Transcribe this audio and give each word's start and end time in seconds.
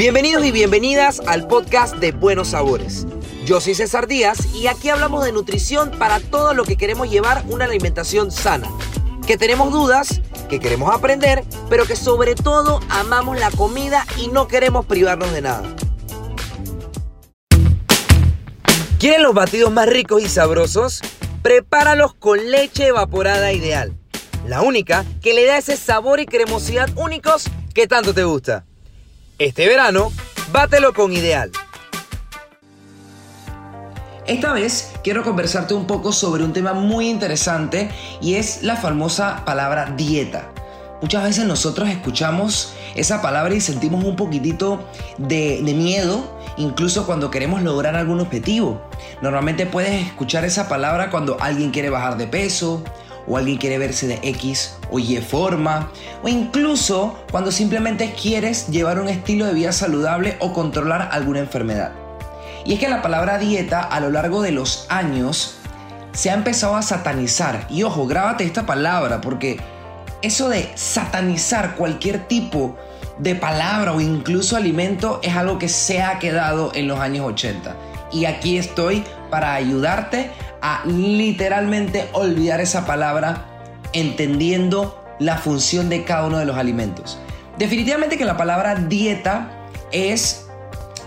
Bienvenidos 0.00 0.44
y 0.46 0.50
bienvenidas 0.50 1.20
al 1.26 1.46
podcast 1.46 1.96
de 1.96 2.12
Buenos 2.12 2.48
Sabores. 2.48 3.06
Yo 3.44 3.60
soy 3.60 3.74
César 3.74 4.06
Díaz 4.06 4.54
y 4.54 4.66
aquí 4.66 4.88
hablamos 4.88 5.24
de 5.24 5.32
nutrición 5.32 5.90
para 5.98 6.20
todo 6.20 6.54
lo 6.54 6.64
que 6.64 6.76
queremos 6.76 7.10
llevar 7.10 7.44
una 7.48 7.66
alimentación 7.66 8.30
sana. 8.30 8.70
Que 9.26 9.36
tenemos 9.36 9.70
dudas, 9.70 10.22
que 10.48 10.58
queremos 10.58 10.90
aprender, 10.94 11.44
pero 11.68 11.84
que 11.84 11.96
sobre 11.96 12.34
todo 12.34 12.80
amamos 12.88 13.38
la 13.38 13.50
comida 13.50 14.06
y 14.16 14.28
no 14.28 14.48
queremos 14.48 14.86
privarnos 14.86 15.32
de 15.32 15.42
nada. 15.42 15.76
¿Quieren 18.98 19.22
los 19.22 19.34
batidos 19.34 19.70
más 19.70 19.86
ricos 19.86 20.22
y 20.22 20.30
sabrosos? 20.30 21.02
Prepáralos 21.42 22.14
con 22.14 22.50
leche 22.50 22.86
evaporada 22.86 23.52
ideal. 23.52 23.99
La 24.50 24.62
única 24.62 25.04
que 25.22 25.32
le 25.32 25.46
da 25.46 25.58
ese 25.58 25.76
sabor 25.76 26.18
y 26.18 26.26
cremosidad 26.26 26.90
únicos 26.96 27.44
que 27.72 27.86
tanto 27.86 28.12
te 28.12 28.24
gusta. 28.24 28.64
Este 29.38 29.68
verano, 29.68 30.10
bátelo 30.50 30.92
con 30.92 31.12
Ideal. 31.12 31.52
Esta 34.26 34.52
vez 34.52 34.90
quiero 35.04 35.22
conversarte 35.22 35.72
un 35.74 35.86
poco 35.86 36.10
sobre 36.10 36.42
un 36.42 36.52
tema 36.52 36.72
muy 36.72 37.08
interesante 37.08 37.92
y 38.20 38.34
es 38.34 38.64
la 38.64 38.74
famosa 38.74 39.44
palabra 39.44 39.94
dieta. 39.96 40.50
Muchas 41.00 41.22
veces 41.22 41.44
nosotros 41.44 41.88
escuchamos 41.88 42.74
esa 42.96 43.22
palabra 43.22 43.54
y 43.54 43.60
sentimos 43.60 44.02
un 44.02 44.16
poquitito 44.16 44.84
de, 45.16 45.62
de, 45.62 45.74
miedo, 45.74 46.40
incluso 46.56 47.06
cuando 47.06 47.30
queremos 47.30 47.62
lograr 47.62 47.94
algún 47.94 48.18
objetivo. 48.18 48.82
Normalmente 49.22 49.66
puedes 49.66 50.08
escuchar 50.08 50.44
esa 50.44 50.68
palabra 50.68 51.08
cuando 51.08 51.36
alguien 51.40 51.70
quiere 51.70 51.88
bajar 51.88 52.16
de 52.16 52.26
peso 52.26 52.82
o 53.26 53.36
alguien 53.36 53.58
quiere 53.58 53.78
verse 53.78 54.06
de 54.06 54.20
X 54.22 54.76
o 54.90 54.98
Y 54.98 55.18
forma, 55.18 55.90
o 56.22 56.28
incluso 56.28 57.18
cuando 57.30 57.52
simplemente 57.52 58.12
quieres 58.12 58.68
llevar 58.68 59.00
un 59.00 59.08
estilo 59.08 59.46
de 59.46 59.54
vida 59.54 59.72
saludable 59.72 60.36
o 60.40 60.52
controlar 60.52 61.08
alguna 61.12 61.40
enfermedad. 61.40 61.92
Y 62.64 62.74
es 62.74 62.80
que 62.80 62.88
la 62.88 63.02
palabra 63.02 63.38
dieta 63.38 63.80
a 63.80 64.00
lo 64.00 64.10
largo 64.10 64.42
de 64.42 64.52
los 64.52 64.86
años 64.88 65.56
se 66.12 66.30
ha 66.30 66.34
empezado 66.34 66.76
a 66.76 66.82
satanizar. 66.82 67.66
Y 67.70 67.82
ojo, 67.82 68.06
grábate 68.06 68.44
esta 68.44 68.66
palabra 68.66 69.20
porque 69.20 69.58
eso 70.22 70.48
de 70.48 70.70
satanizar 70.74 71.76
cualquier 71.76 72.26
tipo 72.26 72.76
de 73.18 73.34
palabra 73.34 73.92
o 73.92 74.00
incluso 74.00 74.56
alimento 74.56 75.20
es 75.22 75.36
algo 75.36 75.58
que 75.58 75.68
se 75.68 76.02
ha 76.02 76.18
quedado 76.18 76.72
en 76.74 76.88
los 76.88 76.98
años 77.00 77.26
80. 77.26 77.76
Y 78.12 78.24
aquí 78.24 78.58
estoy 78.58 79.04
para 79.30 79.54
ayudarte 79.54 80.30
a 80.62 80.82
literalmente 80.86 82.08
olvidar 82.12 82.60
esa 82.60 82.86
palabra 82.86 83.46
entendiendo 83.92 85.02
la 85.18 85.36
función 85.36 85.88
de 85.88 86.04
cada 86.04 86.26
uno 86.26 86.38
de 86.38 86.44
los 86.44 86.56
alimentos. 86.56 87.18
Definitivamente 87.58 88.16
que 88.16 88.24
la 88.24 88.36
palabra 88.36 88.74
dieta 88.74 89.50
es 89.92 90.48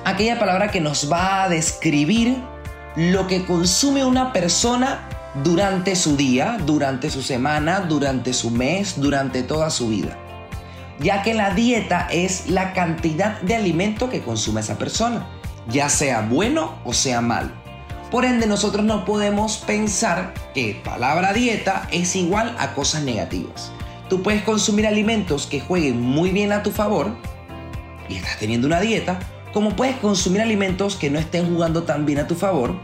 aquella 0.05 0.39
palabra 0.39 0.69
que 0.69 0.81
nos 0.81 1.11
va 1.11 1.43
a 1.43 1.49
describir 1.49 2.37
lo 2.95 3.27
que 3.27 3.45
consume 3.45 4.05
una 4.05 4.31
persona 4.33 5.09
durante 5.43 5.95
su 5.95 6.15
día, 6.15 6.57
durante 6.65 7.09
su 7.09 7.23
semana, 7.23 7.79
durante 7.81 8.33
su 8.33 8.51
mes, 8.51 9.01
durante 9.01 9.41
toda 9.41 9.69
su 9.71 9.89
vida. 9.89 10.17
Ya 10.99 11.23
que 11.23 11.33
la 11.33 11.55
dieta 11.55 12.07
es 12.11 12.49
la 12.49 12.73
cantidad 12.73 13.41
de 13.41 13.55
alimento 13.55 14.09
que 14.09 14.21
consume 14.21 14.61
esa 14.61 14.77
persona, 14.77 15.25
ya 15.67 15.89
sea 15.89 16.21
bueno 16.21 16.75
o 16.85 16.93
sea 16.93 17.19
malo. 17.21 17.62
Por 18.13 18.25
ende, 18.25 18.45
nosotros 18.45 18.85
no 18.85 19.05
podemos 19.05 19.57
pensar 19.57 20.35
que 20.53 20.79
palabra 20.83 21.33
dieta 21.33 21.87
es 21.91 22.15
igual 22.15 22.55
a 22.59 22.75
cosas 22.75 23.01
negativas. 23.01 23.71
Tú 24.07 24.21
puedes 24.21 24.43
consumir 24.43 24.85
alimentos 24.85 25.47
que 25.47 25.59
jueguen 25.59 25.99
muy 25.99 26.29
bien 26.29 26.51
a 26.51 26.61
tu 26.61 26.69
favor 26.69 27.15
y 28.07 28.17
estás 28.17 28.37
teniendo 28.37 28.67
una 28.67 28.81
dieta, 28.81 29.17
como 29.51 29.75
puedes 29.75 29.95
consumir 29.95 30.41
alimentos 30.41 30.95
que 30.95 31.09
no 31.09 31.17
estén 31.17 31.51
jugando 31.51 31.85
tan 31.85 32.05
bien 32.05 32.19
a 32.19 32.27
tu 32.27 32.35
favor 32.35 32.79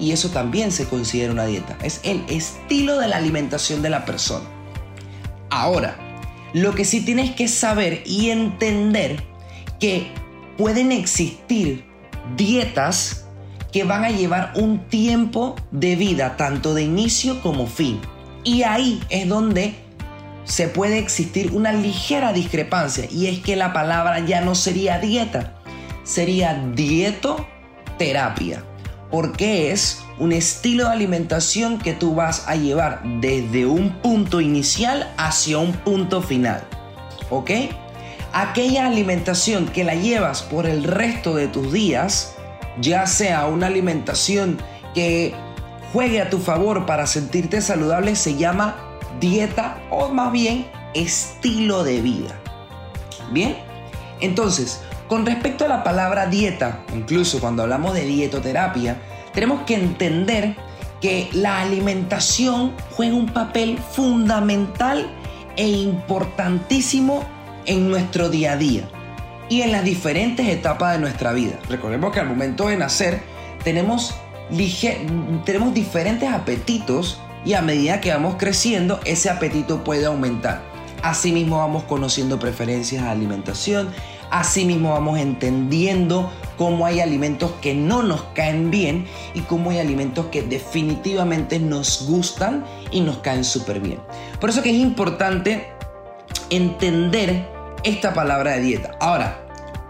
y 0.00 0.10
eso 0.10 0.30
también 0.30 0.72
se 0.72 0.88
considera 0.88 1.30
una 1.30 1.46
dieta. 1.46 1.78
Es 1.84 2.00
el 2.02 2.24
estilo 2.28 2.98
de 2.98 3.06
la 3.06 3.18
alimentación 3.18 3.82
de 3.82 3.90
la 3.90 4.04
persona. 4.04 4.46
Ahora, 5.48 5.96
lo 6.54 6.74
que 6.74 6.84
sí 6.84 7.02
tienes 7.02 7.30
que 7.36 7.46
saber 7.46 8.02
y 8.04 8.30
entender 8.30 9.22
que 9.78 10.10
pueden 10.58 10.90
existir 10.90 11.84
dietas 12.36 13.21
que 13.72 13.84
van 13.84 14.04
a 14.04 14.10
llevar 14.10 14.52
un 14.54 14.80
tiempo 14.88 15.56
de 15.70 15.96
vida, 15.96 16.36
tanto 16.36 16.74
de 16.74 16.82
inicio 16.82 17.40
como 17.40 17.66
fin. 17.66 18.00
Y 18.44 18.62
ahí 18.62 19.02
es 19.08 19.28
donde 19.28 19.74
se 20.44 20.68
puede 20.68 20.98
existir 20.98 21.52
una 21.52 21.72
ligera 21.72 22.32
discrepancia 22.32 23.06
y 23.10 23.28
es 23.28 23.38
que 23.40 23.56
la 23.56 23.72
palabra 23.72 24.20
ya 24.20 24.40
no 24.40 24.54
sería 24.54 24.98
dieta, 24.98 25.54
sería 26.04 26.54
dietoterapia, 26.74 28.64
porque 29.10 29.70
es 29.70 30.02
un 30.18 30.32
estilo 30.32 30.84
de 30.84 30.90
alimentación 30.90 31.78
que 31.78 31.94
tú 31.94 32.14
vas 32.14 32.48
a 32.48 32.56
llevar 32.56 33.02
desde 33.20 33.66
un 33.66 33.90
punto 34.00 34.40
inicial 34.40 35.10
hacia 35.16 35.58
un 35.58 35.72
punto 35.72 36.22
final. 36.22 36.62
¿Ok? 37.30 37.50
Aquella 38.32 38.86
alimentación 38.86 39.66
que 39.66 39.84
la 39.84 39.94
llevas 39.94 40.42
por 40.42 40.66
el 40.66 40.84
resto 40.84 41.34
de 41.34 41.48
tus 41.48 41.72
días, 41.72 42.34
ya 42.80 43.06
sea 43.06 43.46
una 43.46 43.66
alimentación 43.66 44.58
que 44.94 45.34
juegue 45.92 46.20
a 46.20 46.30
tu 46.30 46.38
favor 46.38 46.86
para 46.86 47.06
sentirte 47.06 47.60
saludable, 47.60 48.16
se 48.16 48.36
llama 48.36 48.76
dieta 49.20 49.78
o 49.90 50.08
más 50.08 50.32
bien 50.32 50.66
estilo 50.94 51.84
de 51.84 52.00
vida. 52.00 52.38
Bien, 53.30 53.56
entonces, 54.20 54.80
con 55.08 55.26
respecto 55.26 55.64
a 55.64 55.68
la 55.68 55.84
palabra 55.84 56.26
dieta, 56.26 56.80
incluso 56.94 57.40
cuando 57.40 57.62
hablamos 57.62 57.94
de 57.94 58.04
dietoterapia, 58.04 58.96
tenemos 59.32 59.62
que 59.62 59.74
entender 59.74 60.56
que 61.00 61.28
la 61.32 61.60
alimentación 61.60 62.72
juega 62.92 63.16
un 63.16 63.26
papel 63.26 63.78
fundamental 63.78 65.10
e 65.56 65.68
importantísimo 65.68 67.24
en 67.66 67.90
nuestro 67.90 68.28
día 68.28 68.52
a 68.52 68.56
día 68.56 68.88
y 69.52 69.60
en 69.60 69.70
las 69.70 69.84
diferentes 69.84 70.48
etapas 70.48 70.94
de 70.94 70.98
nuestra 70.98 71.34
vida. 71.34 71.58
Recordemos 71.68 72.10
que 72.10 72.20
al 72.20 72.26
momento 72.26 72.68
de 72.68 72.78
nacer 72.78 73.20
tenemos, 73.62 74.14
tenemos 75.44 75.74
diferentes 75.74 76.26
apetitos 76.32 77.20
y 77.44 77.52
a 77.52 77.60
medida 77.60 78.00
que 78.00 78.10
vamos 78.10 78.36
creciendo 78.38 78.98
ese 79.04 79.28
apetito 79.28 79.84
puede 79.84 80.06
aumentar. 80.06 80.62
Asimismo 81.02 81.58
vamos 81.58 81.82
conociendo 81.82 82.38
preferencias 82.38 83.04
de 83.04 83.10
alimentación, 83.10 83.90
asimismo 84.30 84.92
vamos 84.92 85.18
entendiendo 85.18 86.32
cómo 86.56 86.86
hay 86.86 87.00
alimentos 87.00 87.50
que 87.60 87.74
no 87.74 88.02
nos 88.02 88.22
caen 88.34 88.70
bien 88.70 89.04
y 89.34 89.40
cómo 89.40 89.68
hay 89.68 89.80
alimentos 89.80 90.28
que 90.32 90.40
definitivamente 90.40 91.58
nos 91.58 92.06
gustan 92.08 92.64
y 92.90 93.02
nos 93.02 93.18
caen 93.18 93.44
súper 93.44 93.80
bien. 93.80 93.98
Por 94.40 94.48
eso 94.48 94.62
que 94.62 94.70
es 94.70 94.76
importante 94.76 95.66
entender 96.48 97.51
esta 97.84 98.14
palabra 98.14 98.52
de 98.52 98.60
dieta. 98.60 98.96
Ahora, 99.00 99.44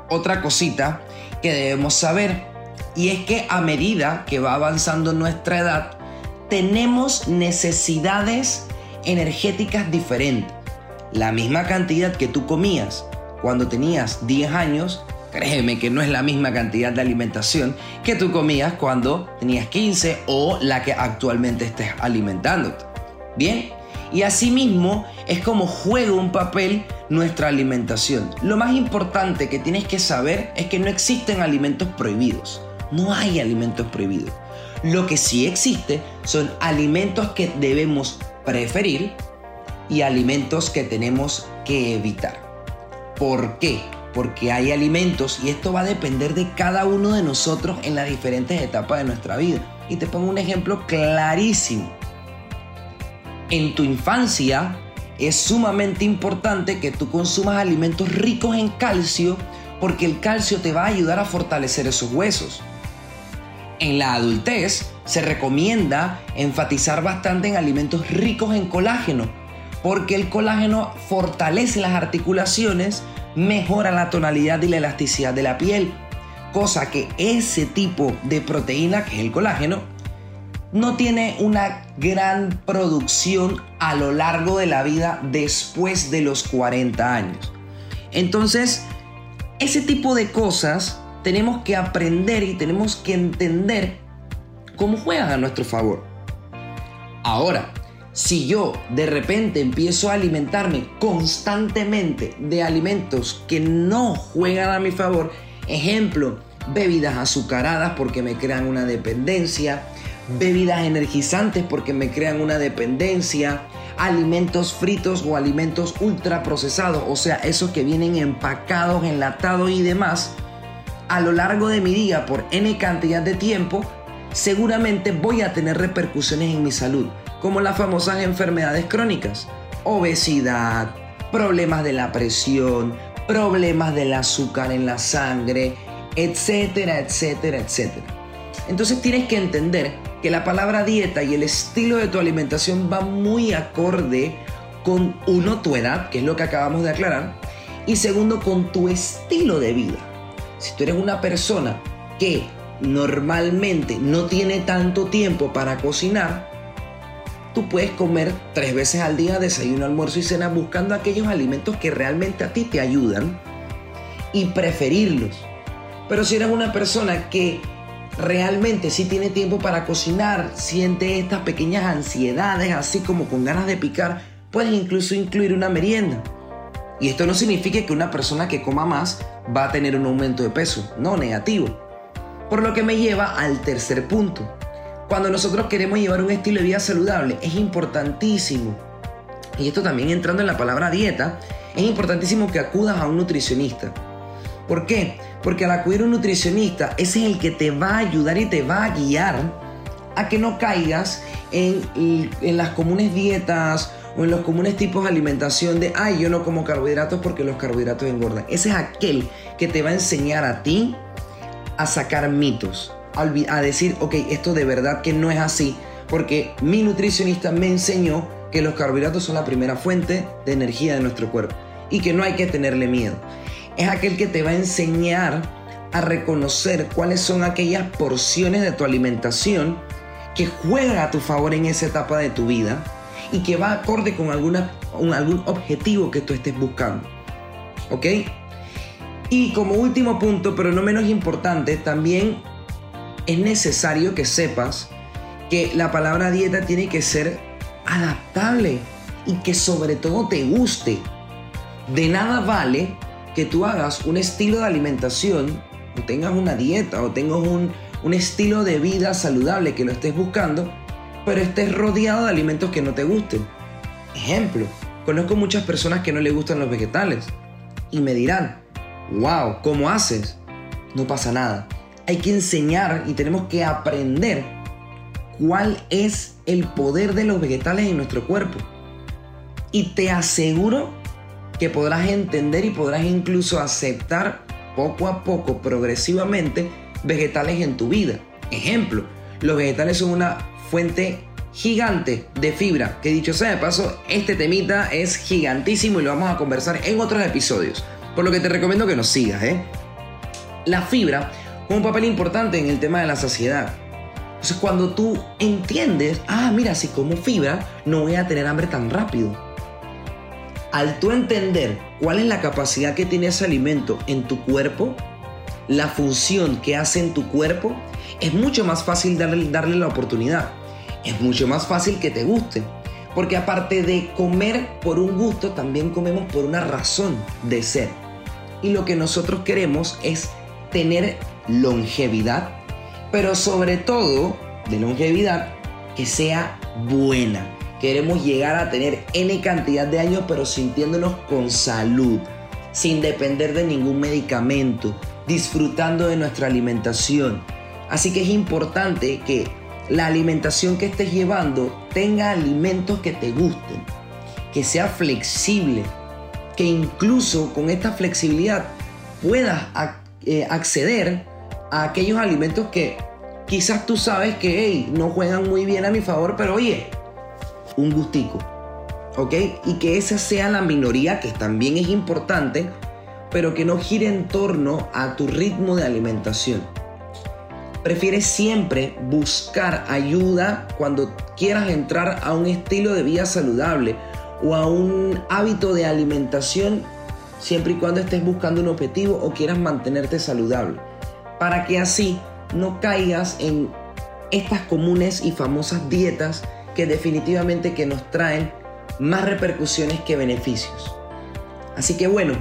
otra 0.09 0.41
cosita 0.43 1.01
que 1.41 1.53
debemos 1.53 1.95
saber 1.95 2.45
y 2.95 3.09
es 3.09 3.25
que 3.25 3.47
a 3.49 3.61
medida 3.61 4.25
que 4.27 4.39
va 4.39 4.55
avanzando 4.55 5.13
nuestra 5.13 5.59
edad, 5.59 5.91
tenemos 6.49 7.29
necesidades 7.29 8.67
energéticas 9.05 9.91
diferentes. 9.91 10.53
La 11.13 11.33
misma 11.33 11.65
cantidad 11.65 12.15
que 12.15 12.29
tú 12.29 12.47
comías 12.47 13.05
cuando 13.41 13.69
tenías 13.69 14.27
10 14.27 14.53
años, 14.53 15.03
créeme 15.33 15.79
que 15.79 15.91
no 15.91 16.03
es 16.03 16.09
la 16.09 16.23
misma 16.23 16.53
cantidad 16.53 16.93
de 16.93 17.01
alimentación 17.01 17.75
que 18.05 18.15
tú 18.15 18.31
comías 18.31 18.75
cuando 18.75 19.29
tenías 19.41 19.67
15 19.69 20.21
o 20.27 20.59
la 20.61 20.83
que 20.83 20.93
actualmente 20.93 21.65
estés 21.65 21.91
alimentándote. 22.01 22.85
Bien, 23.37 23.71
y 24.13 24.23
asimismo 24.23 25.07
es 25.27 25.41
como 25.41 25.67
juega 25.67 26.13
un 26.13 26.33
papel 26.33 26.85
nuestra 27.09 27.49
alimentación. 27.49 28.31
Lo 28.43 28.57
más 28.57 28.75
importante 28.75 29.49
que 29.49 29.59
tienes 29.59 29.87
que 29.87 29.99
saber 29.99 30.53
es 30.57 30.67
que 30.67 30.79
no 30.79 30.89
existen 30.89 31.41
alimentos 31.41 31.89
prohibidos. 31.97 32.63
No 32.91 33.13
hay 33.13 33.41
alimentos 33.41 33.87
prohibidos. 33.87 34.33
Lo 34.83 35.07
que 35.07 35.17
sí 35.17 35.47
existe 35.47 36.03
son 36.25 36.51
alimentos 36.61 37.31
que 37.31 37.51
debemos 37.61 38.19
preferir 38.45 39.13
y 39.89 40.03
alimentos 40.03 40.71
que 40.71 40.85
tenemos 40.85 41.47
que 41.65 41.95
evitar. 41.95 42.37
¿Por 43.17 43.59
qué? 43.59 43.81
Porque 44.13 44.53
hay 44.53 44.73
alimentos 44.73 45.41
y 45.43 45.51
esto 45.51 45.73
va 45.73 45.81
a 45.81 45.85
depender 45.85 46.35
de 46.35 46.51
cada 46.55 46.85
uno 46.85 47.13
de 47.13 47.23
nosotros 47.23 47.79
en 47.83 47.95
las 47.95 48.09
diferentes 48.09 48.61
etapas 48.61 48.99
de 48.99 49.05
nuestra 49.05 49.37
vida. 49.37 49.61
Y 49.89 49.97
te 49.97 50.07
pongo 50.07 50.29
un 50.29 50.39
ejemplo 50.39 50.87
clarísimo 50.87 52.02
en 53.53 53.75
tu 53.75 53.85
infancia 53.85 54.77
es 55.19 55.37
sumamente 55.37 56.07
importante 56.07 56.81
que 56.81 56.91
tú 56.91 57.11
consumas 57.11 57.59
alimentos 57.59 58.11
ricos 58.11 58.57
en 58.57 58.71
calcio 58.71 59.37
porque 59.79 60.07
el 60.07 60.21
calcio 60.21 60.59
te 60.63 60.73
va 60.73 60.85
a 60.85 60.87
ayudar 60.87 61.19
a 61.19 61.27
fortalecer 61.27 61.87
esos 61.87 62.15
huesos. 62.15 62.63
En 63.79 63.99
la 63.99 64.15
adultez 64.15 64.91
se 65.05 65.21
recomienda 65.21 66.19
enfatizar 66.35 67.03
bastante 67.03 67.49
en 67.49 67.59
alimentos 67.59 68.11
ricos 68.11 68.55
en 68.55 68.69
colágeno 68.69 69.29
porque 69.83 70.15
el 70.15 70.31
colágeno 70.31 70.95
fortalece 71.11 71.79
las 71.81 71.93
articulaciones, 71.93 73.03
mejora 73.37 73.91
la 73.91 74.09
tonalidad 74.09 74.63
y 74.63 74.69
la 74.69 74.79
elasticidad 74.79 75.35
de 75.35 75.43
la 75.43 75.59
piel, 75.59 75.93
cosa 76.55 76.91
que 76.91 77.07
ese 77.19 77.67
tipo 77.67 78.17
de 78.23 78.41
proteína, 78.41 79.05
que 79.05 79.17
es 79.17 79.21
el 79.21 79.31
colágeno, 79.31 79.92
no 80.73 80.97
tiene 80.97 81.37
una 81.41 81.87
gran 81.99 82.61
producción 82.65 83.63
a 83.79 83.95
lo 83.95 84.13
largo 84.13 84.59
de 84.59 84.67
la 84.67 84.83
vida 84.83 85.21
después 85.31 86.11
de 86.11 86.23
los 86.23 86.43
40 86.45 87.15
años. 87.15 87.53
Entonces, 88.11 88.85
ese 89.59 89.83
tipo 89.83 90.15
de 90.15 90.31
cosas 90.31 91.01
tenemos 91.23 91.63
que 91.63 91.77
aprender 91.77 92.43
y 92.43 92.55
tenemos 92.55 92.97
que 92.97 93.15
entender 93.15 93.99
cómo 94.77 94.97
juegan 94.97 95.31
a 95.31 95.37
nuestro 95.37 95.65
favor. 95.65 96.03
Ahora, 97.23 97.73
si 98.13 98.47
yo 98.47 98.73
de 98.91 99.07
repente 99.07 99.61
empiezo 99.61 100.11
a 100.11 100.15
alimentarme 100.15 100.89
constantemente 100.99 102.35
de 102.39 102.63
alimentos 102.63 103.45
que 103.47 103.61
no 103.61 104.15
juegan 104.15 104.71
a 104.75 104.81
mi 104.81 104.91
favor, 104.91 105.33
ejemplo, 105.69 106.41
bebidas 106.75 107.17
azucaradas 107.17 107.93
porque 107.97 108.23
me 108.23 108.35
crean 108.35 108.67
una 108.67 108.85
dependencia, 108.85 109.83
bebidas 110.39 110.85
energizantes 110.85 111.65
porque 111.69 111.93
me 111.93 112.11
crean 112.11 112.41
una 112.41 112.59
dependencia, 112.59 113.63
alimentos 113.97 114.73
fritos 114.73 115.25
o 115.27 115.37
alimentos 115.37 115.95
ultraprocesados, 116.01 117.05
o 117.07 117.17
sea, 117.17 117.37
esos 117.37 117.71
que 117.71 117.85
vienen 117.85 118.17
empacados, 118.17 119.05
enlatados 119.05 119.71
y 119.71 119.83
demás, 119.83 120.33
a 121.09 121.21
lo 121.21 121.33
largo 121.33 121.69
de 121.69 121.81
mi 121.81 121.95
día 121.95 122.25
por 122.27 122.45
n 122.51 122.79
cantidad 122.79 123.23
de 123.23 123.35
tiempo, 123.35 123.85
seguramente 124.33 125.13
voy 125.13 125.43
a 125.43 125.53
tener 125.53 125.79
repercusiones 125.79 126.55
en 126.55 126.63
mi 126.63 126.73
salud, 126.73 127.09
como 127.41 127.61
las 127.61 127.77
famosas 127.77 128.21
enfermedades 128.23 128.87
crónicas, 128.87 129.49
obesidad, 129.85 130.95
problemas 131.31 131.85
de 131.85 131.93
la 131.93 132.13
presión, 132.13 132.95
problemas 133.27 133.95
del 133.95 134.15
azúcar 134.15 134.73
en 134.73 134.87
la 134.87 134.99
sangre, 134.99 135.75
etcétera, 136.17 136.99
etcétera, 136.99 137.59
etcétera. 137.59 138.07
Entonces 138.69 139.01
tienes 139.03 139.29
que 139.29 139.37
entender 139.37 139.95
que 140.23 140.31
la 140.31 140.45
palabra 140.45 140.85
dieta 140.85 141.23
y 141.25 141.35
el 141.35 141.43
estilo 141.43 141.97
de 141.97 142.07
tu 142.07 142.19
alimentación 142.21 142.89
va 142.91 143.01
muy 143.01 143.53
acorde 143.53 144.37
con 144.85 145.17
uno, 145.27 145.61
tu 145.61 145.77
edad, 145.77 146.11
que 146.11 146.19
es 146.19 146.25
lo 146.25 146.37
que 146.37 146.45
acabamos 146.45 146.85
de 146.85 146.91
aclarar, 146.91 147.35
y 147.87 147.97
segundo, 147.97 148.41
con 148.41 148.71
tu 148.71 148.89
estilo 148.89 149.59
de 149.59 149.73
vida. 149.73 149.99
Si 150.59 150.77
tú 150.77 150.85
eres 150.85 150.95
una 150.95 151.21
persona 151.21 151.81
que 152.19 152.45
normalmente 152.81 153.99
no 154.01 154.27
tiene 154.27 154.61
tanto 154.61 155.07
tiempo 155.07 155.53
para 155.53 155.79
cocinar, 155.79 156.49
tú 157.53 157.69
puedes 157.69 157.91
comer 157.91 158.33
tres 158.55 158.75
veces 158.75 159.01
al 159.01 159.17
día, 159.17 159.41
desayuno, 159.41 159.85
almuerzo 159.85 160.21
y 160.21 160.23
cena, 160.23 160.49
buscando 160.49 160.95
aquellos 160.95 161.27
alimentos 161.27 161.77
que 161.77 161.91
realmente 161.91 162.45
a 162.45 162.53
ti 162.53 162.65
te 162.65 162.81
ayudan 162.81 163.41
y 164.33 164.47
preferirlos. 164.47 165.45
Pero 166.09 166.25
si 166.25 166.37
eres 166.37 166.49
una 166.49 166.73
persona 166.73 167.29
que 167.29 167.61
realmente 168.19 168.91
sí 168.91 169.05
tiene 169.07 169.31
tiempo 169.31 169.59
para 169.59 169.85
cocinar, 169.85 170.51
siente 170.55 171.19
estas 171.19 171.41
pequeñas 171.41 171.85
ansiedades, 171.85 172.73
así 172.73 173.01
como 173.01 173.27
con 173.27 173.45
ganas 173.45 173.67
de 173.67 173.77
picar, 173.77 174.23
puedes 174.51 174.73
incluso 174.73 175.15
incluir 175.15 175.53
una 175.53 175.69
merienda. 175.69 176.23
Y 177.01 177.09
esto 177.09 177.27
no 177.27 177.35
significa 177.35 177.85
que 177.85 177.93
una 177.93 178.11
persona 178.11 178.49
que 178.49 178.63
coma 178.63 178.87
más 178.87 179.21
va 179.55 179.65
a 179.65 179.73
tener 179.73 179.97
un 179.97 180.07
aumento 180.07 180.43
de 180.43 180.51
peso, 180.51 180.95
no 180.99 181.17
negativo. 181.17 181.67
Por 182.49 182.63
lo 182.63 182.75
que 182.75 182.83
me 182.83 182.97
lleva 182.97 183.37
al 183.39 183.61
tercer 183.63 184.07
punto. 184.07 184.57
Cuando 185.09 185.31
nosotros 185.31 185.67
queremos 185.67 185.99
llevar 185.99 186.23
un 186.23 186.31
estilo 186.31 186.61
de 186.61 186.67
vida 186.67 186.81
saludable, 186.81 187.39
es 187.43 187.55
importantísimo, 187.55 188.77
y 189.59 189.69
esto 189.69 189.83
también 189.83 190.11
entrando 190.11 190.43
en 190.43 190.47
la 190.47 190.57
palabra 190.57 190.91
dieta, 190.91 191.39
es 191.77 191.83
importantísimo 191.83 192.51
que 192.51 192.59
acudas 192.59 192.99
a 192.99 193.07
un 193.07 193.17
nutricionista. 193.17 193.93
¿Por 194.73 194.87
qué? 194.87 195.19
Porque 195.43 195.67
al 195.67 195.71
acudir 195.71 196.01
a 196.01 196.05
un 196.05 196.13
nutricionista, 196.13 196.95
ese 196.97 197.19
es 197.19 197.27
el 197.27 197.39
que 197.39 197.51
te 197.51 197.71
va 197.71 197.89
a 197.89 197.99
ayudar 197.99 198.39
y 198.39 198.47
te 198.47 198.63
va 198.63 198.85
a 198.85 198.89
guiar 198.97 199.53
a 200.17 200.31
que 200.31 200.39
no 200.39 200.59
caigas 200.59 201.23
en, 201.51 201.83
en 202.41 202.57
las 202.57 202.71
comunes 202.71 203.13
dietas 203.13 203.93
o 204.17 204.25
en 204.25 204.31
los 204.31 204.41
comunes 204.41 204.79
tipos 204.79 205.03
de 205.03 205.11
alimentación 205.11 205.79
de, 205.79 205.93
ay, 205.95 206.21
yo 206.21 206.31
no 206.31 206.43
como 206.43 206.65
carbohidratos 206.65 207.21
porque 207.21 207.45
los 207.45 207.57
carbohidratos 207.57 208.09
engordan. 208.09 208.47
Ese 208.49 208.71
es 208.71 208.75
aquel 208.75 209.29
que 209.59 209.69
te 209.69 209.83
va 209.83 209.91
a 209.91 209.93
enseñar 209.93 210.43
a 210.43 210.63
ti 210.63 210.97
a 211.77 211.85
sacar 211.85 212.31
mitos, 212.31 212.95
a 213.15 213.61
decir, 213.61 213.95
ok, 214.01 214.15
esto 214.31 214.55
de 214.55 214.65
verdad 214.65 215.03
que 215.03 215.13
no 215.13 215.31
es 215.31 215.39
así, 215.39 215.77
porque 216.09 216.55
mi 216.63 216.83
nutricionista 216.83 217.53
me 217.53 217.67
enseñó 217.67 218.27
que 218.51 218.63
los 218.63 218.73
carbohidratos 218.73 219.23
son 219.23 219.35
la 219.35 219.45
primera 219.45 219.77
fuente 219.77 220.27
de 220.47 220.53
energía 220.53 220.95
de 220.95 221.01
nuestro 221.01 221.31
cuerpo 221.31 221.55
y 221.91 222.01
que 222.01 222.15
no 222.15 222.23
hay 222.23 222.37
que 222.37 222.47
tenerle 222.47 222.87
miedo 222.87 223.17
es 223.77 223.89
aquel 223.89 224.17
que 224.17 224.27
te 224.27 224.43
va 224.43 224.51
a 224.51 224.55
enseñar 224.55 225.43
a 225.93 226.01
reconocer 226.01 226.89
cuáles 226.95 227.21
son 227.21 227.45
aquellas 227.45 227.85
porciones 227.97 228.63
de 228.63 228.73
tu 228.73 228.85
alimentación 228.85 229.79
que 230.35 230.47
juegan 230.47 230.99
a 230.99 231.11
tu 231.11 231.21
favor 231.21 231.55
en 231.55 231.67
esa 231.67 231.87
etapa 231.87 232.19
de 232.19 232.31
tu 232.31 232.47
vida 232.47 232.83
y 233.31 233.41
que 233.41 233.57
va 233.57 233.73
acorde 233.73 234.15
con 234.15 234.31
alguna, 234.31 234.71
algún 235.15 235.43
objetivo 235.47 236.11
que 236.11 236.21
tú 236.21 236.33
estés 236.33 236.59
buscando. 236.59 237.09
¿Ok? 237.91 238.07
Y 239.29 239.53
como 239.53 239.75
último 239.75 240.19
punto, 240.19 240.55
pero 240.55 240.73
no 240.73 240.83
menos 240.83 241.05
importante, 241.05 241.77
también 241.77 242.43
es 243.27 243.39
necesario 243.39 244.15
que 244.15 244.25
sepas 244.25 244.89
que 245.51 245.73
la 245.75 245.91
palabra 245.91 246.31
dieta 246.31 246.63
tiene 246.63 246.89
que 246.89 247.03
ser 247.03 247.39
adaptable 247.87 248.79
y 249.27 249.35
que 249.37 249.55
sobre 249.55 249.97
todo 249.97 250.29
te 250.29 250.45
guste. 250.45 250.99
De 251.95 252.09
nada 252.09 252.41
vale 252.41 252.97
que 253.35 253.45
tú 253.45 253.65
hagas 253.65 254.05
un 254.05 254.17
estilo 254.17 254.59
de 254.59 254.65
alimentación, 254.65 255.61
o 255.99 256.03
tengas 256.03 256.33
una 256.33 256.55
dieta, 256.55 257.03
o 257.03 257.11
tengas 257.11 257.39
un, 257.39 257.73
un 258.03 258.15
estilo 258.15 258.65
de 258.65 258.79
vida 258.79 259.15
saludable 259.15 259.75
que 259.75 259.85
lo 259.85 259.93
estés 259.93 260.15
buscando, 260.15 260.71
pero 261.25 261.41
estés 261.41 261.75
rodeado 261.75 262.25
de 262.25 262.31
alimentos 262.31 262.71
que 262.71 262.83
no 262.83 262.95
te 262.95 263.05
gusten. 263.05 263.47
Ejemplo, 264.15 264.67
conozco 265.05 265.37
muchas 265.37 265.65
personas 265.65 266.01
que 266.01 266.13
no 266.13 266.21
les 266.21 266.35
gustan 266.35 266.59
los 266.59 266.71
vegetales 266.71 267.27
y 267.91 268.01
me 268.01 268.15
dirán, 268.15 268.61
wow, 269.13 269.57
¿cómo 269.63 269.89
haces? 269.89 270.37
No 270.95 271.07
pasa 271.07 271.33
nada. 271.33 271.69
Hay 272.07 272.17
que 272.17 272.31
enseñar 272.31 273.05
y 273.07 273.13
tenemos 273.13 273.49
que 273.49 273.65
aprender 273.65 274.45
cuál 275.39 275.83
es 275.91 276.37
el 276.47 276.65
poder 276.65 277.15
de 277.15 277.25
los 277.25 277.41
vegetales 277.41 277.89
en 277.89 277.97
nuestro 277.97 278.27
cuerpo. 278.27 278.59
Y 279.71 279.95
te 279.95 280.11
aseguro 280.11 280.91
que 281.63 281.71
podrás 281.71 282.09
entender 282.09 282.65
y 282.65 282.71
podrás 282.71 283.05
incluso 283.05 283.61
aceptar 283.61 284.41
poco 284.75 285.07
a 285.07 285.23
poco, 285.23 285.63
progresivamente, 285.63 286.69
vegetales 287.05 287.61
en 287.61 287.77
tu 287.77 287.89
vida. 287.89 288.19
Ejemplo, 288.51 289.05
los 289.41 289.57
vegetales 289.57 289.99
son 289.99 290.11
una 290.11 290.39
fuente 290.73 291.21
gigante 291.53 292.27
de 292.41 292.53
fibra, 292.53 292.99
que 293.01 293.11
dicho 293.11 293.33
sea 293.33 293.51
de 293.51 293.59
paso, 293.59 294.03
este 294.09 294.35
temita 294.35 294.89
es 294.93 295.17
gigantísimo 295.17 296.01
y 296.01 296.03
lo 296.03 296.11
vamos 296.11 296.31
a 296.31 296.37
conversar 296.37 296.81
en 296.83 297.01
otros 297.01 297.25
episodios, 297.25 297.85
por 298.17 298.25
lo 298.25 298.33
que 298.33 298.41
te 298.41 298.49
recomiendo 298.49 298.85
que 298.85 298.97
nos 298.97 299.07
sigas. 299.07 299.45
¿eh? 299.45 299.63
La 300.67 300.83
fibra 300.83 301.31
juega 301.69 301.77
un 301.77 301.85
papel 301.85 302.07
importante 302.07 302.59
en 302.59 302.71
el 302.71 302.81
tema 302.81 303.03
de 303.03 303.07
la 303.07 303.15
saciedad. 303.15 303.73
Entonces 304.33 304.57
cuando 304.57 304.95
tú 304.95 305.17
entiendes, 305.39 306.21
ah, 306.27 306.51
mira, 306.53 306.75
si 306.75 306.89
como 306.89 307.17
fibra 307.17 307.65
no 307.85 308.01
voy 308.01 308.17
a 308.17 308.27
tener 308.27 308.49
hambre 308.49 308.67
tan 308.67 308.91
rápido 308.91 309.52
al 310.73 310.99
tú 310.99 311.11
entender 311.11 311.79
cuál 312.01 312.19
es 312.19 312.27
la 312.27 312.41
capacidad 312.41 312.95
que 312.95 313.07
tiene 313.07 313.29
ese 313.29 313.45
alimento 313.45 313.99
en 314.07 314.25
tu 314.25 314.43
cuerpo, 314.45 314.97
la 315.69 315.89
función 315.89 316.57
que 316.57 316.77
hace 316.77 317.01
en 317.01 317.15
tu 317.15 317.29
cuerpo, 317.29 317.77
es 318.21 318.33
mucho 318.35 318.65
más 318.65 318.83
fácil 318.83 319.19
darle, 319.19 319.51
darle 319.51 319.77
la 319.77 319.89
oportunidad. 319.89 320.51
Es 321.05 321.21
mucho 321.21 321.47
más 321.47 321.67
fácil 321.67 321.99
que 321.99 322.11
te 322.11 322.25
guste. 322.25 322.63
Porque 323.15 323.37
aparte 323.37 323.83
de 323.83 324.11
comer 324.17 324.67
por 324.81 324.99
un 324.99 325.19
gusto, 325.19 325.51
también 325.51 325.91
comemos 325.91 326.25
por 326.33 326.45
una 326.45 326.61
razón 326.61 327.17
de 327.43 327.63
ser. 327.63 327.89
Y 328.63 328.71
lo 328.71 328.85
que 328.85 328.97
nosotros 328.97 329.41
queremos 329.45 329.99
es 330.03 330.31
tener 330.71 331.19
longevidad, 331.49 332.49
pero 333.11 333.35
sobre 333.35 333.77
todo 333.77 334.37
de 334.71 334.81
longevidad 334.81 335.53
que 335.97 336.07
sea 336.07 336.59
buena, 336.89 337.47
Queremos 337.83 338.25
llegar 338.25 338.55
a 338.55 338.71
tener 338.71 339.05
N 339.13 339.41
cantidad 339.41 339.89
de 339.89 339.99
años 339.99 340.23
pero 340.29 340.47
sintiéndonos 340.47 341.17
con 341.29 341.51
salud, 341.51 342.21
sin 342.71 343.01
depender 343.01 343.55
de 343.55 343.65
ningún 343.65 343.99
medicamento, 343.99 344.95
disfrutando 345.27 346.07
de 346.07 346.17
nuestra 346.17 346.47
alimentación. 346.47 347.43
Así 347.91 348.13
que 348.13 348.23
es 348.23 348.29
importante 348.29 349.21
que 349.27 349.49
la 349.89 350.07
alimentación 350.07 350.79
que 350.79 350.87
estés 350.87 351.13
llevando 351.13 351.77
tenga 351.93 352.31
alimentos 352.31 353.01
que 353.01 353.11
te 353.11 353.33
gusten, 353.33 353.83
que 354.55 354.63
sea 354.63 354.87
flexible, 354.87 355.83
que 356.57 356.63
incluso 356.63 357.53
con 357.53 357.69
esta 357.69 357.91
flexibilidad 357.91 358.65
puedas 359.21 359.61
eh, 360.25 360.47
acceder 360.49 361.25
a 361.73 361.83
aquellos 361.83 362.19
alimentos 362.21 362.69
que 362.69 362.97
quizás 363.49 363.87
tú 363.87 363.97
sabes 363.97 364.37
que 364.37 364.87
no 364.93 365.11
juegan 365.11 365.49
muy 365.49 365.65
bien 365.65 365.85
a 365.85 365.91
mi 365.91 366.01
favor, 366.01 366.37
pero 366.37 366.55
oye, 366.55 366.87
un 367.77 367.91
gustico. 367.91 368.39
¿ok? 369.17 369.35
Y 369.65 369.75
que 369.75 369.99
esa 369.99 370.19
sea 370.19 370.49
la 370.49 370.63
minoría, 370.63 371.21
que 371.21 371.31
también 371.33 371.77
es 371.77 371.89
importante, 371.89 372.71
pero 373.31 373.55
que 373.55 373.65
no 373.65 373.79
gire 373.79 374.07
en 374.07 374.29
torno 374.29 374.89
a 374.93 375.17
tu 375.17 375.27
ritmo 375.27 375.77
de 375.77 375.85
alimentación. 375.85 376.63
Prefiere 377.83 378.21
siempre 378.21 378.97
buscar 379.11 379.85
ayuda 379.89 380.69
cuando 380.79 381.17
quieras 381.37 381.69
entrar 381.69 382.21
a 382.23 382.33
un 382.33 382.47
estilo 382.47 382.93
de 382.95 383.03
vida 383.03 383.27
saludable 383.27 383.97
o 384.43 384.55
a 384.55 384.67
un 384.67 385.21
hábito 385.29 385.75
de 385.75 385.87
alimentación 385.87 386.83
siempre 387.41 387.73
y 387.73 387.77
cuando 387.77 388.01
estés 388.01 388.25
buscando 388.25 388.61
un 388.61 388.69
objetivo 388.69 389.19
o 389.21 389.33
quieras 389.33 389.59
mantenerte 389.59 390.21
saludable. 390.21 390.79
Para 391.41 391.67
que 391.67 391.81
así 391.81 392.21
no 392.55 392.81
caigas 392.81 393.37
en 393.41 393.69
estas 394.31 394.61
comunes 394.61 395.25
y 395.25 395.33
famosas 395.33 395.89
dietas 395.89 396.43
que 396.75 396.87
definitivamente 396.87 397.75
que 397.75 397.87
nos 397.87 398.11
traen 398.11 398.53
más 398.99 399.25
repercusiones 399.25 400.01
que 400.01 400.17
beneficios. 400.17 400.95
Así 401.77 401.97
que 401.97 402.07
bueno, 402.07 402.35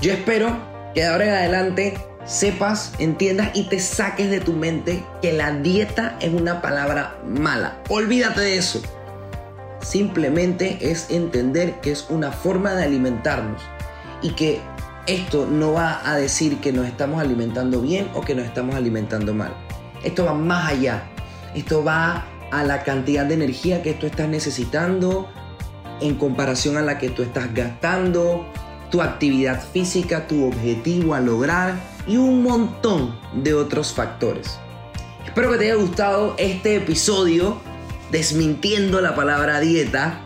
yo 0.00 0.12
espero 0.12 0.56
que 0.94 1.00
de 1.02 1.06
ahora 1.06 1.24
en 1.26 1.34
adelante 1.34 1.98
sepas, 2.24 2.92
entiendas 2.98 3.50
y 3.54 3.64
te 3.64 3.80
saques 3.80 4.30
de 4.30 4.40
tu 4.40 4.52
mente 4.52 5.02
que 5.22 5.32
la 5.32 5.52
dieta 5.52 6.16
es 6.20 6.32
una 6.32 6.60
palabra 6.60 7.18
mala. 7.26 7.78
Olvídate 7.88 8.40
de 8.40 8.56
eso. 8.56 8.82
Simplemente 9.80 10.78
es 10.80 11.10
entender 11.10 11.80
que 11.80 11.92
es 11.92 12.06
una 12.10 12.32
forma 12.32 12.74
de 12.74 12.84
alimentarnos 12.84 13.62
y 14.22 14.30
que 14.30 14.60
esto 15.06 15.46
no 15.46 15.72
va 15.72 16.02
a 16.04 16.16
decir 16.16 16.58
que 16.60 16.72
nos 16.72 16.86
estamos 16.86 17.20
alimentando 17.20 17.80
bien 17.80 18.10
o 18.14 18.20
que 18.20 18.34
nos 18.34 18.44
estamos 18.44 18.74
alimentando 18.74 19.32
mal. 19.32 19.54
Esto 20.04 20.26
va 20.26 20.34
más 20.34 20.72
allá. 20.72 21.04
Esto 21.54 21.82
va 21.82 22.26
a 22.50 22.64
la 22.64 22.82
cantidad 22.82 23.26
de 23.26 23.34
energía 23.34 23.82
que 23.82 23.94
tú 23.94 24.06
estás 24.06 24.28
necesitando 24.28 25.28
en 26.00 26.14
comparación 26.14 26.76
a 26.76 26.82
la 26.82 26.98
que 26.98 27.10
tú 27.10 27.22
estás 27.22 27.52
gastando, 27.54 28.46
tu 28.90 29.02
actividad 29.02 29.62
física, 29.72 30.26
tu 30.26 30.46
objetivo 30.46 31.14
a 31.14 31.20
lograr 31.20 31.74
y 32.06 32.16
un 32.16 32.42
montón 32.42 33.18
de 33.34 33.54
otros 33.54 33.92
factores. 33.92 34.58
Espero 35.24 35.50
que 35.52 35.58
te 35.58 35.64
haya 35.66 35.74
gustado 35.74 36.34
este 36.38 36.76
episodio 36.76 37.60
desmintiendo 38.10 39.00
la 39.00 39.14
palabra 39.14 39.60
dieta, 39.60 40.20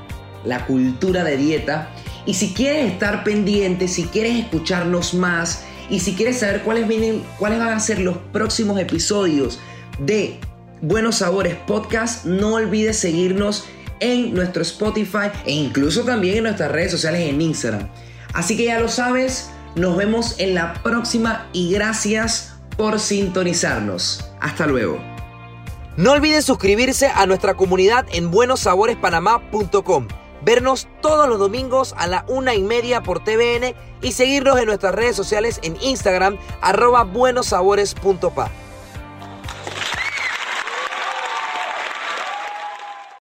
la 0.45 0.67
cultura 0.67 1.25
de 1.25 1.37
dieta. 1.37 1.91
Y 2.25 2.35
si 2.35 2.55
quieres 2.55 2.93
estar 2.93 3.25
pendiente, 3.25 3.89
si 3.89 4.05
quieres 4.05 4.39
escucharnos 4.39 5.15
más 5.15 5.65
y 5.91 6.01
si 6.01 6.15
quieres 6.15 6.39
saber 6.39 6.63
cuáles, 6.63 6.87
vienen, 6.87 7.25
cuáles 7.39 7.59
van 7.59 7.71
a 7.71 7.81
ser 7.81 7.99
los 7.99 8.17
próximos 8.33 8.79
episodios 8.79 9.59
de 9.99 10.39
Buenos 10.85 11.19
Sabores 11.19 11.55
Podcast, 11.55 12.25
no 12.25 12.55
olvides 12.55 12.99
seguirnos 12.99 13.67
en 14.01 14.35
nuestro 14.35 14.63
Spotify 14.63 15.31
e 15.47 15.53
incluso 15.53 16.03
también 16.03 16.39
en 16.39 16.43
nuestras 16.43 16.73
redes 16.73 16.91
sociales 16.91 17.21
en 17.21 17.41
Instagram. 17.41 17.89
Así 18.35 18.57
que 18.57 18.65
ya 18.65 18.81
lo 18.81 18.89
sabes, 18.89 19.49
nos 19.77 19.97
vemos 19.97 20.41
en 20.41 20.57
la 20.57 20.75
próxima 20.83 21.49
y 21.53 21.73
gracias 21.73 22.55
por 22.77 22.99
sintonizarnos. 22.99 24.29
Hasta 24.41 24.67
luego. 24.67 25.01
No 25.97 26.11
olvides 26.11 26.47
suscribirse 26.47 27.07
a 27.07 27.27
nuestra 27.27 27.55
comunidad 27.55 28.05
en 28.11 28.33
buenosaborespanamá.com, 28.33 30.09
vernos 30.45 30.89
todos 31.01 31.29
los 31.29 31.39
domingos 31.39 31.95
a 31.97 32.09
la 32.09 32.25
una 32.27 32.57
y 32.57 32.63
media 32.65 33.05
por 33.05 33.23
TVN 33.23 33.77
y 34.03 34.11
seguirnos 34.11 34.59
en 34.59 34.67
nuestras 34.67 34.97
redes 34.97 35.15
sociales 35.15 35.61
en 35.63 35.77
Instagram 35.81 36.39
arroba 36.61 37.05
buenosabores.pa. 37.05 38.51